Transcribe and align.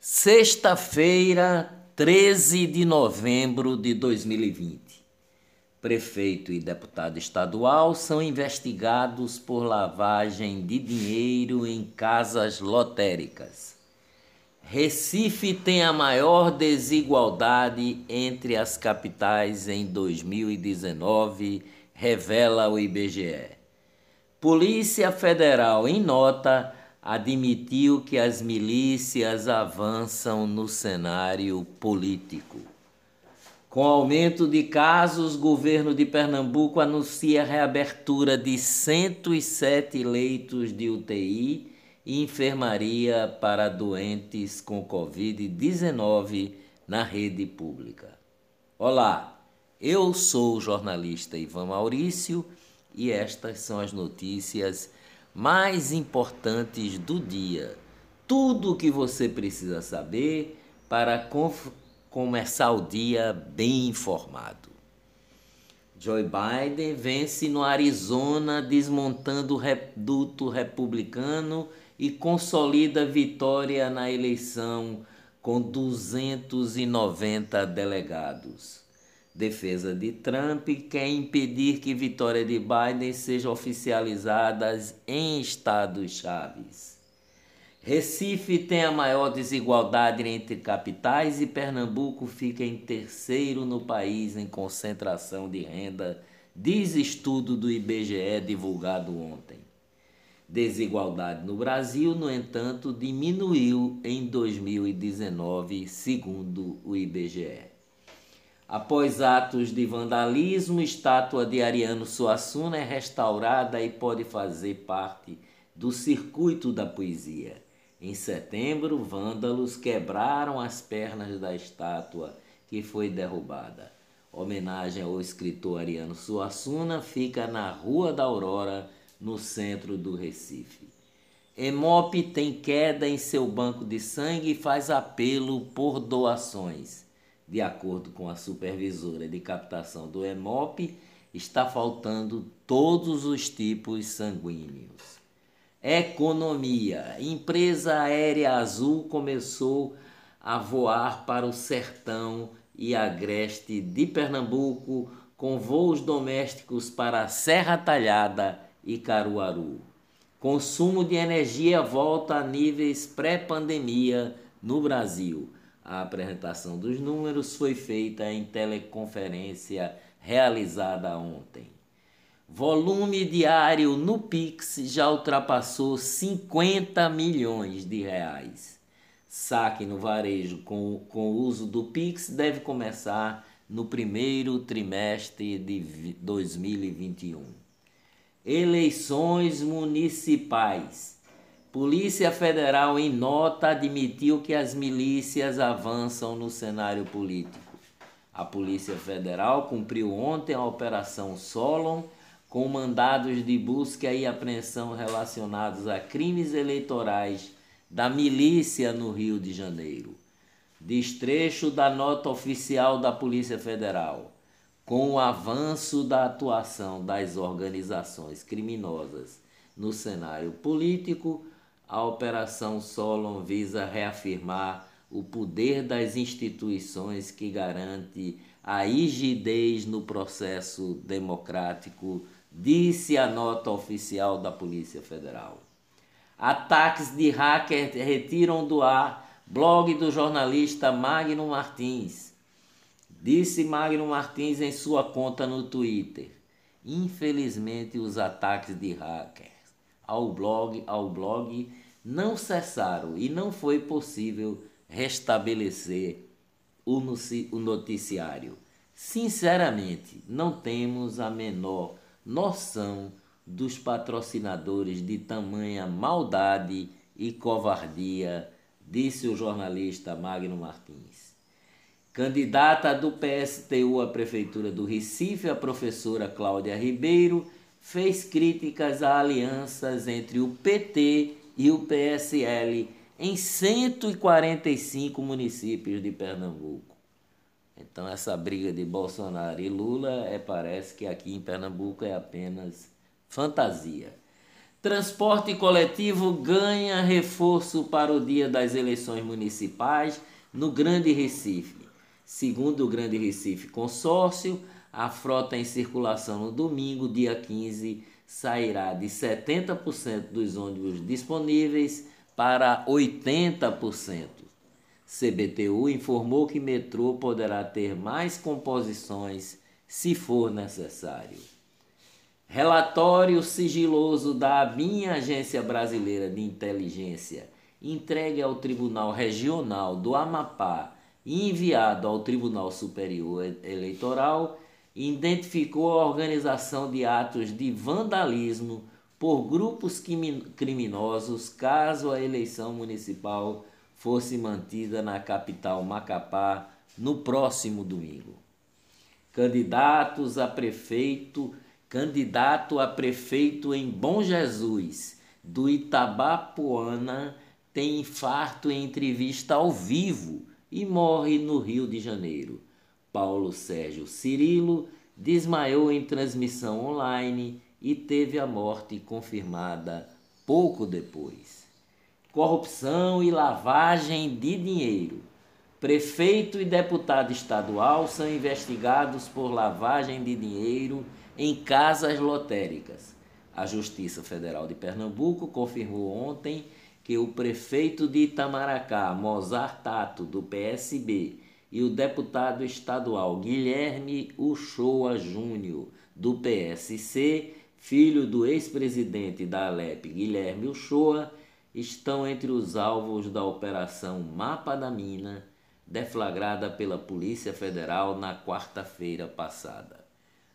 Sexta-feira, 0.00 1.72
13 1.96 2.68
de 2.68 2.84
novembro 2.84 3.76
de 3.76 3.94
2020. 3.94 5.04
Prefeito 5.80 6.52
e 6.52 6.60
deputado 6.60 7.18
estadual 7.18 7.96
são 7.96 8.22
investigados 8.22 9.40
por 9.40 9.64
lavagem 9.64 10.64
de 10.64 10.78
dinheiro 10.78 11.66
em 11.66 11.82
casas 11.82 12.60
lotéricas. 12.60 13.74
Recife 14.62 15.52
tem 15.52 15.82
a 15.82 15.92
maior 15.92 16.52
desigualdade 16.52 18.04
entre 18.08 18.54
as 18.54 18.76
capitais 18.76 19.66
em 19.66 19.84
2019, 19.84 21.64
revela 21.92 22.68
o 22.68 22.78
IBGE. 22.78 23.50
Polícia 24.40 25.10
Federal, 25.10 25.88
em 25.88 26.00
nota, 26.00 26.72
admitiu 27.02 28.00
que 28.00 28.18
as 28.18 28.42
milícias 28.42 29.48
avançam 29.48 30.46
no 30.46 30.68
cenário 30.68 31.66
político. 31.78 32.58
Com 33.70 33.84
aumento 33.84 34.48
de 34.48 34.64
casos, 34.64 35.34
o 35.34 35.38
governo 35.38 35.94
de 35.94 36.04
Pernambuco 36.04 36.80
anuncia 36.80 37.42
a 37.42 37.44
reabertura 37.44 38.36
de 38.36 38.58
107 38.58 40.02
leitos 40.02 40.72
de 40.72 40.88
UTI 40.88 41.70
e 42.04 42.22
enfermaria 42.22 43.28
para 43.40 43.68
doentes 43.68 44.62
com 44.62 44.82
Covid-19 44.84 46.52
na 46.86 47.02
rede 47.02 47.44
pública. 47.44 48.18
Olá, 48.78 49.38
eu 49.78 50.14
sou 50.14 50.56
o 50.56 50.60
jornalista 50.60 51.36
Ivan 51.36 51.66
Maurício 51.66 52.44
e 52.94 53.12
estas 53.12 53.60
são 53.60 53.78
as 53.78 53.92
notícias 53.92 54.90
mais 55.38 55.92
importantes 55.92 56.98
do 56.98 57.20
dia. 57.20 57.78
Tudo 58.26 58.72
o 58.72 58.76
que 58.76 58.90
você 58.90 59.28
precisa 59.28 59.80
saber 59.80 60.60
para 60.88 61.30
começar 62.10 62.72
o 62.72 62.80
dia 62.80 63.32
bem 63.32 63.86
informado. 63.86 64.68
Joe 65.96 66.24
Biden 66.24 66.96
vence 66.96 67.48
no 67.48 67.62
Arizona, 67.62 68.60
desmontando 68.60 69.54
o 69.54 69.58
reduto 69.58 70.48
republicano 70.48 71.68
e 71.96 72.10
consolida 72.10 73.06
vitória 73.06 73.88
na 73.88 74.10
eleição 74.10 75.06
com 75.40 75.60
290 75.60 77.64
delegados. 77.64 78.87
Defesa 79.38 79.94
de 79.94 80.10
Trump 80.10 80.68
quer 80.90 81.06
impedir 81.06 81.78
que 81.78 81.94
vitória 81.94 82.44
de 82.44 82.58
Biden 82.58 83.12
seja 83.12 83.48
oficializada 83.48 84.76
em 85.06 85.40
estados 85.40 86.10
chaves. 86.10 86.98
Recife 87.80 88.58
tem 88.58 88.82
a 88.82 88.90
maior 88.90 89.28
desigualdade 89.28 90.26
entre 90.26 90.56
capitais 90.56 91.40
e 91.40 91.46
Pernambuco 91.46 92.26
fica 92.26 92.64
em 92.64 92.78
terceiro 92.78 93.64
no 93.64 93.82
país 93.82 94.36
em 94.36 94.44
concentração 94.44 95.48
de 95.48 95.62
renda, 95.62 96.20
diz 96.54 96.96
estudo 96.96 97.56
do 97.56 97.70
IBGE 97.70 98.40
divulgado 98.44 99.16
ontem. 99.16 99.58
Desigualdade 100.48 101.46
no 101.46 101.54
Brasil, 101.54 102.12
no 102.12 102.28
entanto, 102.28 102.92
diminuiu 102.92 104.00
em 104.02 104.26
2019, 104.26 105.86
segundo 105.86 106.80
o 106.84 106.96
IBGE. 106.96 107.67
Após 108.68 109.22
atos 109.22 109.70
de 109.74 109.86
vandalismo, 109.86 110.82
estátua 110.82 111.46
de 111.46 111.62
Ariano 111.62 112.04
Suassuna 112.04 112.76
é 112.76 112.84
restaurada 112.84 113.80
e 113.80 113.88
pode 113.88 114.24
fazer 114.24 114.84
parte 114.86 115.38
do 115.74 115.90
circuito 115.90 116.70
da 116.70 116.84
poesia. 116.84 117.62
Em 117.98 118.12
setembro, 118.12 119.02
vândalos 119.02 119.74
quebraram 119.74 120.60
as 120.60 120.82
pernas 120.82 121.40
da 121.40 121.56
estátua 121.56 122.36
que 122.66 122.82
foi 122.82 123.08
derrubada. 123.08 123.90
Homenagem 124.30 125.02
ao 125.02 125.18
escritor 125.18 125.80
Ariano 125.80 126.14
Suassuna 126.14 127.00
fica 127.00 127.46
na 127.46 127.70
Rua 127.70 128.12
da 128.12 128.24
Aurora, 128.24 128.90
no 129.18 129.38
centro 129.38 129.96
do 129.96 130.14
Recife. 130.14 130.86
Emop 131.56 132.22
tem 132.34 132.52
queda 132.52 133.08
em 133.08 133.16
seu 133.16 133.46
banco 133.46 133.82
de 133.82 133.98
sangue 133.98 134.50
e 134.50 134.54
faz 134.54 134.90
apelo 134.90 135.62
por 135.62 135.98
doações. 135.98 137.07
De 137.48 137.62
acordo 137.62 138.10
com 138.10 138.28
a 138.28 138.36
supervisora 138.36 139.26
de 139.26 139.40
captação 139.40 140.06
do 140.06 140.24
Emop, 140.24 140.94
está 141.32 141.64
faltando 141.64 142.44
todos 142.66 143.24
os 143.24 143.48
tipos 143.48 144.04
sanguíneos. 144.06 145.18
Economia. 145.82 147.16
Empresa 147.18 148.00
Aérea 148.02 148.56
Azul 148.56 149.04
começou 149.04 149.96
a 150.38 150.58
voar 150.58 151.24
para 151.24 151.46
o 151.46 151.52
sertão 151.52 152.50
e 152.76 152.94
agreste 152.94 153.80
de 153.80 154.06
Pernambuco 154.06 155.10
com 155.36 155.58
voos 155.58 156.02
domésticos 156.02 156.90
para 156.90 157.28
Serra 157.28 157.78
Talhada 157.78 158.60
e 158.84 158.98
Caruaru. 158.98 159.80
Consumo 160.38 161.02
de 161.02 161.14
energia 161.14 161.80
volta 161.80 162.36
a 162.36 162.46
níveis 162.46 163.06
pré-pandemia 163.06 164.36
no 164.62 164.80
Brasil. 164.82 165.48
A 165.90 166.02
apresentação 166.02 166.78
dos 166.78 167.00
números 167.00 167.56
foi 167.56 167.74
feita 167.74 168.30
em 168.30 168.44
teleconferência 168.44 169.96
realizada 170.20 171.16
ontem. 171.16 171.70
Volume 172.46 173.24
diário 173.24 173.96
no 173.96 174.18
Pix 174.18 174.76
já 174.84 175.10
ultrapassou 175.10 175.96
50 175.96 177.08
milhões 177.08 177.86
de 177.86 178.02
reais. 178.02 178.78
Saque 179.26 179.86
no 179.86 179.96
varejo 179.96 180.58
com, 180.58 181.06
com 181.08 181.30
o 181.30 181.36
uso 181.38 181.66
do 181.66 181.84
Pix 181.84 182.28
deve 182.28 182.60
começar 182.60 183.48
no 183.66 183.86
primeiro 183.86 184.58
trimestre 184.58 185.58
de 185.58 186.14
2021. 186.20 187.42
Eleições 188.44 189.62
municipais. 189.62 191.17
Polícia 191.80 192.32
Federal, 192.32 192.98
em 192.98 193.08
nota, 193.08 193.68
admitiu 193.68 194.40
que 194.40 194.52
as 194.52 194.74
milícias 194.74 195.60
avançam 195.60 196.34
no 196.34 196.50
cenário 196.50 197.04
político. 197.04 197.72
A 198.34 198.44
Polícia 198.44 198.96
Federal 198.96 199.68
cumpriu 199.68 200.12
ontem 200.12 200.54
a 200.54 200.64
Operação 200.64 201.36
Solon 201.36 202.02
com 202.48 202.66
mandados 202.66 203.46
de 203.46 203.56
busca 203.56 204.12
e 204.12 204.26
apreensão 204.26 204.96
relacionados 204.96 205.86
a 205.86 206.00
crimes 206.00 206.52
eleitorais 206.52 207.52
da 207.88 208.10
milícia 208.10 208.92
no 208.92 209.12
Rio 209.12 209.38
de 209.38 209.52
Janeiro. 209.52 210.16
Destrecho 210.80 211.70
da 211.70 211.88
nota 211.88 212.28
oficial 212.28 212.98
da 213.00 213.12
Polícia 213.12 213.56
Federal 213.56 214.32
com 214.84 215.12
o 215.12 215.18
avanço 215.20 216.02
da 216.02 216.24
atuação 216.24 217.06
das 217.06 217.36
organizações 217.36 218.42
criminosas 218.42 219.38
no 219.76 219.92
cenário 219.92 220.50
político, 220.50 221.46
a 221.88 222.02
Operação 222.02 222.80
Solon 222.80 223.42
visa 223.42 223.84
reafirmar 223.84 224.86
o 225.10 225.22
poder 225.22 225.82
das 225.82 226.16
instituições 226.16 227.30
que 227.30 227.50
garante 227.50 228.38
a 228.62 228.82
rigidez 228.82 229.86
no 229.86 230.02
processo 230.02 231.00
democrático, 231.04 232.26
disse 232.52 233.16
a 233.16 233.26
nota 233.26 233.70
oficial 233.70 234.38
da 234.38 234.52
Polícia 234.52 235.00
Federal. 235.00 235.62
Ataques 236.38 237.16
de 237.16 237.30
hacker 237.30 237.90
retiram 237.94 238.66
do 238.66 238.82
ar 238.82 239.26
blog 239.46 239.94
do 239.94 240.10
jornalista 240.10 240.92
Magno 240.92 241.48
Martins 241.48 242.28
Disse 243.20 243.64
Magno 243.64 244.06
Martins 244.06 244.60
em 244.60 244.70
sua 244.70 245.02
conta 245.02 245.44
no 245.44 245.64
Twitter. 245.64 246.30
Infelizmente, 246.84 247.98
os 247.98 248.16
ataques 248.16 248.78
de 248.78 248.92
hackers 248.92 249.57
ao 250.08 250.32
blog, 250.32 250.82
ao 250.86 251.10
blog 251.10 251.70
não 252.02 252.36
cessaram 252.36 253.18
e 253.18 253.28
não 253.28 253.52
foi 253.52 253.78
possível 253.80 254.64
restabelecer 254.88 256.30
o 256.86 256.98
noticiário. 257.58 258.56
Sinceramente, 258.94 260.24
não 260.26 260.58
temos 260.60 261.20
a 261.20 261.30
menor 261.30 261.96
noção 262.24 263.12
dos 263.46 263.78
patrocinadores 263.78 265.04
de 265.04 265.18
tamanha 265.18 265.86
maldade 265.86 266.88
e 267.14 267.32
covardia, 267.32 268.50
disse 268.80 269.28
o 269.28 269.36
jornalista 269.36 270.16
Magno 270.16 270.56
Martins. 270.56 271.36
Candidata 272.12 272.94
do 272.94 273.12
PSTU 273.12 274.00
à 274.00 274.08
Prefeitura 274.08 274.72
do 274.72 274.84
Recife, 274.84 275.48
a 275.48 275.54
professora 275.54 276.26
Cláudia 276.26 276.76
Ribeiro, 276.76 277.46
fez 277.80 278.24
críticas 278.24 279.02
a 279.02 279.18
alianças 279.18 280.06
entre 280.08 280.40
o 280.40 280.50
PT 280.50 281.34
e 281.56 281.70
o 281.70 281.80
PSL 281.80 282.88
em 283.18 283.36
145 283.36 285.20
municípios 285.20 286.02
de 286.02 286.12
Pernambuco. 286.12 286.96
Então 287.76 288.08
essa 288.08 288.36
briga 288.36 288.72
de 288.72 288.84
Bolsonaro 288.84 289.60
e 289.60 289.68
Lula 289.68 290.26
é, 290.26 290.38
parece 290.38 290.94
que 290.94 291.06
aqui 291.06 291.34
em 291.34 291.40
Pernambuco 291.40 292.04
é 292.04 292.14
apenas 292.14 292.90
fantasia. 293.28 294.14
Transporte 294.80 295.54
coletivo 295.54 296.32
ganha 296.34 297.02
reforço 297.02 297.84
para 297.84 298.12
o 298.12 298.24
dia 298.24 298.48
das 298.48 298.74
eleições 298.74 299.24
municipais 299.24 300.20
no 300.52 300.70
Grande 300.70 301.12
Recife. 301.12 301.88
Segundo 302.24 302.84
o 302.84 302.88
Grande 302.88 303.16
Recife 303.16 303.68
Consórcio, 303.68 304.60
a 304.92 305.08
frota 305.08 305.56
em 305.56 305.64
circulação 305.64 306.38
no 306.38 306.52
domingo, 306.52 307.08
dia 307.08 307.34
15, 307.34 308.04
sairá 308.26 308.94
de 308.94 309.06
70% 309.06 310.30
dos 310.30 310.56
ônibus 310.56 311.06
disponíveis 311.06 312.08
para 312.36 312.84
80%. 312.86 314.28
CBTU 315.06 315.88
informou 315.88 316.46
que 316.46 316.60
metrô 316.60 317.14
poderá 317.14 317.64
ter 317.64 317.96
mais 317.96 318.36
composições 318.36 319.58
se 319.86 320.14
for 320.14 320.50
necessário. 320.50 321.38
Relatório 322.46 323.42
sigiloso 323.42 324.34
da 324.34 324.60
ABIN, 324.60 325.06
Agência 325.06 325.62
Brasileira 325.62 326.30
de 326.30 326.42
Inteligência, 326.42 327.48
entregue 327.80 328.42
ao 328.42 328.56
Tribunal 328.56 329.12
Regional 329.12 329.96
do 329.96 330.14
Amapá 330.14 330.94
e 331.24 331.48
enviado 331.48 332.06
ao 332.06 332.20
Tribunal 332.20 332.70
Superior 332.70 333.56
Eleitoral, 333.62 334.58
identificou 335.06 335.92
a 335.92 336.06
organização 336.06 336.90
de 336.90 337.04
atos 337.04 337.56
de 337.56 337.70
vandalismo 337.70 338.82
por 339.16 339.42
grupos 339.42 340.02
criminosos 340.56 341.48
caso 341.48 342.10
a 342.10 342.20
eleição 342.20 342.72
municipal 342.72 343.64
fosse 343.94 344.36
mantida 344.36 345.00
na 345.00 345.20
capital 345.20 345.84
Macapá 345.84 346.68
no 346.96 347.18
próximo 347.18 347.84
domingo. 347.84 348.34
Candidatos 349.32 350.36
a 350.36 350.48
prefeito, 350.48 351.54
candidato 351.88 352.80
a 352.80 352.88
prefeito 352.88 353.72
em 353.72 353.88
Bom 353.88 354.20
Jesus, 354.20 355.20
do 355.44 355.68
Itabapuana, 355.68 357.36
tem 357.72 358.00
infarto 358.00 358.68
em 358.68 358.82
entrevista 358.82 359.54
ao 359.54 359.70
vivo 359.70 360.42
e 360.72 360.84
morre 360.84 361.38
no 361.38 361.60
Rio 361.60 361.86
de 361.86 362.00
Janeiro. 362.00 362.67
Paulo 363.12 363.52
Sérgio 363.52 364.06
Cirilo 364.06 364.88
desmaiou 365.16 365.90
em 365.90 366.04
transmissão 366.04 366.86
online 366.86 367.60
e 367.80 367.94
teve 367.94 368.38
a 368.38 368.46
morte 368.46 368.98
confirmada 368.98 370.08
pouco 370.46 370.86
depois. 370.86 371.66
Corrupção 372.32 373.22
e 373.22 373.30
lavagem 373.30 374.36
de 374.36 374.56
dinheiro. 374.56 375.20
Prefeito 375.80 376.60
e 376.60 376.64
deputado 376.64 377.32
estadual 377.32 378.08
são 378.08 378.28
investigados 378.28 379.28
por 379.28 379.48
lavagem 379.48 380.22
de 380.22 380.34
dinheiro 380.34 381.04
em 381.36 381.54
casas 381.54 382.18
lotéricas. 382.18 383.14
A 383.54 383.64
Justiça 383.64 384.22
Federal 384.22 384.66
de 384.66 384.74
Pernambuco 384.74 385.46
confirmou 385.48 386.10
ontem 386.10 386.66
que 387.02 387.16
o 387.16 387.28
prefeito 387.28 388.06
de 388.06 388.20
Itamaracá, 388.20 389.14
Mozart 389.14 389.82
Tato, 389.82 390.24
do 390.24 390.42
PSB, 390.42 391.40
e 391.70 391.82
o 391.82 391.90
deputado 391.90 392.64
estadual 392.64 393.36
Guilherme 393.36 394.32
Uchoa 394.38 395.18
Júnior, 395.18 395.88
do 396.14 396.34
PSC, 396.34 397.54
filho 397.76 398.26
do 398.26 398.46
ex-presidente 398.46 399.46
da 399.46 399.68
Alep, 399.68 400.08
Guilherme 400.08 400.68
Uchoa, 400.68 401.32
estão 401.74 402.26
entre 402.26 402.50
os 402.50 402.76
alvos 402.76 403.30
da 403.30 403.44
Operação 403.44 404.20
Mapa 404.20 404.74
da 404.74 404.90
Mina, 404.90 405.44
deflagrada 405.86 406.68
pela 406.68 406.98
Polícia 406.98 407.52
Federal 407.52 408.18
na 408.18 408.34
quarta-feira 408.36 409.26
passada. 409.26 410.04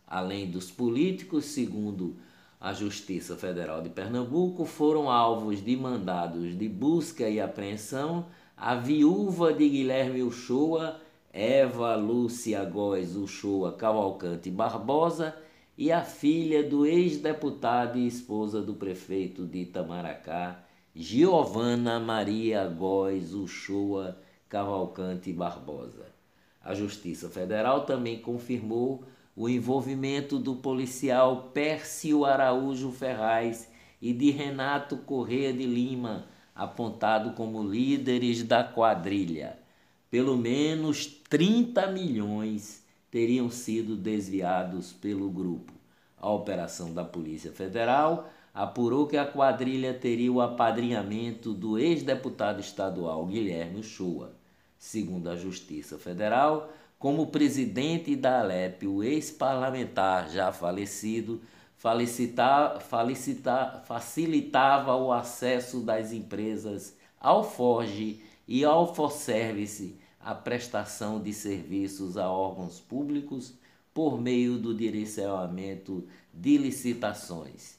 Além 0.06 0.50
dos 0.50 0.70
políticos, 0.70 1.46
segundo 1.46 2.18
a 2.60 2.74
Justiça 2.74 3.36
Federal 3.36 3.82
de 3.82 3.90
Pernambuco, 3.90 4.66
foram 4.66 5.10
alvos 5.10 5.64
de 5.64 5.76
mandados 5.76 6.58
de 6.58 6.68
busca 6.68 7.28
e 7.30 7.40
apreensão 7.40 8.26
a 8.56 8.76
viúva 8.76 9.52
de 9.54 9.68
Guilherme 9.68 10.24
Uchoa 10.24 11.02
Eva 11.36 11.96
Lúcia 11.96 12.64
Góes 12.64 13.16
Uchoa 13.16 13.72
Cavalcante 13.72 14.52
Barbosa 14.52 15.36
e 15.76 15.92
a 15.92 16.04
filha 16.04 16.62
do 16.62 16.86
ex-deputado 16.86 17.98
e 17.98 18.06
esposa 18.06 18.62
do 18.62 18.76
prefeito 18.76 19.44
de 19.44 19.62
Itamaracá, 19.62 20.64
Giovana 20.94 22.00
Maria 22.00 22.68
Góes 22.68 23.34
Uchoa 23.34 24.16
Cavalcante 24.48 25.34
Barbosa. 25.34 26.06
A 26.64 26.76
Justiça 26.76 27.28
Federal 27.28 27.84
também 27.84 28.20
confirmou 28.20 29.04
o 29.36 29.50
envolvimento 29.50 30.38
do 30.38 30.58
policial 30.58 31.50
Pércio 31.52 32.26
Araújo 32.26 32.92
Ferraz 32.92 33.72
e 34.00 34.14
de 34.14 34.30
Renato 34.30 34.98
Corrêa 34.98 35.52
de 35.52 35.66
Lima, 35.66 36.28
apontado 36.54 37.32
como 37.32 37.64
líderes 37.64 38.44
da 38.44 38.64
quadrilha 38.64 39.63
pelo 40.14 40.38
menos 40.38 41.08
30 41.28 41.88
milhões 41.88 42.84
teriam 43.10 43.50
sido 43.50 43.98
desviados 43.98 44.94
pelo 44.94 45.28
grupo. 45.28 45.74
A 46.16 46.30
operação 46.30 46.94
da 46.94 47.04
Polícia 47.04 47.52
Federal 47.52 48.30
apurou 48.54 49.08
que 49.08 49.18
a 49.18 49.26
quadrilha 49.26 49.92
teria 49.92 50.32
o 50.32 50.40
apadrinhamento 50.40 51.52
do 51.52 51.80
ex-deputado 51.80 52.60
estadual 52.60 53.26
Guilherme 53.26 53.80
Uchoa. 53.80 54.36
Segundo 54.78 55.32
a 55.32 55.36
Justiça 55.36 55.98
Federal, 55.98 56.72
como 57.00 57.32
presidente 57.32 58.16
da 58.16 58.42
Alep, 58.42 58.86
o 58.86 59.02
ex-parlamentar 59.02 60.30
já 60.30 60.52
falecido 60.52 61.42
facilitava 63.88 64.96
o 64.96 65.12
acesso 65.12 65.80
das 65.80 66.14
empresas 66.14 66.96
ao 67.20 67.44
Forge 67.44 68.22
e 68.48 68.64
ao 68.64 68.94
Forservice 68.94 70.03
a 70.24 70.34
prestação 70.34 71.22
de 71.22 71.34
serviços 71.34 72.18
a 72.18 72.30
órgãos 72.32 72.80
públicos 72.80 73.54
por 73.94 74.20
meio 74.20 74.58
do 74.58 74.74
direcionamento 74.74 76.08
de 76.34 76.58
licitações. 76.58 77.78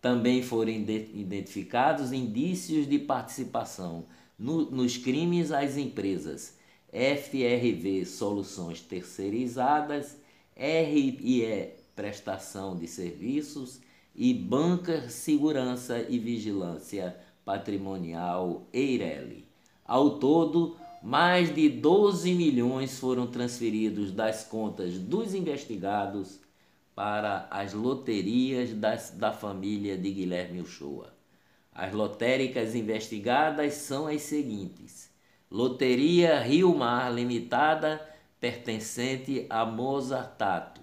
Também 0.00 0.42
foram 0.42 0.70
identificados 0.70 2.12
indícios 2.12 2.88
de 2.88 2.98
participação 2.98 4.04
no, 4.38 4.70
nos 4.70 4.96
crimes 4.96 5.50
às 5.50 5.76
empresas 5.76 6.56
FRV 6.92 8.06
Soluções 8.06 8.80
Terceirizadas, 8.80 10.16
RIE 10.56 11.74
Prestação 11.94 12.76
de 12.76 12.86
Serviços 12.86 13.80
e 14.14 14.32
Banca 14.32 15.08
Segurança 15.08 16.00
e 16.08 16.18
Vigilância 16.18 17.16
Patrimonial 17.44 18.66
Eireli. 18.72 19.46
Ao 19.84 20.18
todo, 20.18 20.76
mais 21.02 21.54
de 21.54 21.68
12 21.68 22.34
milhões 22.34 22.98
foram 22.98 23.26
transferidos 23.26 24.10
das 24.10 24.44
contas 24.44 24.98
dos 24.98 25.34
investigados 25.34 26.40
para 26.94 27.46
as 27.50 27.72
loterias 27.72 28.72
das, 28.72 29.10
da 29.10 29.32
família 29.32 29.96
de 29.96 30.10
Guilherme 30.10 30.60
Uchoa. 30.60 31.14
As 31.72 31.92
lotéricas 31.92 32.74
investigadas 32.74 33.74
são 33.74 34.08
as 34.08 34.22
seguintes: 34.22 35.08
Loteria 35.48 36.40
Rio 36.40 36.74
Mar 36.74 37.14
Limitada, 37.14 38.00
pertencente 38.40 39.46
a 39.48 39.64
Mozart 39.64 40.36
Tato, 40.36 40.80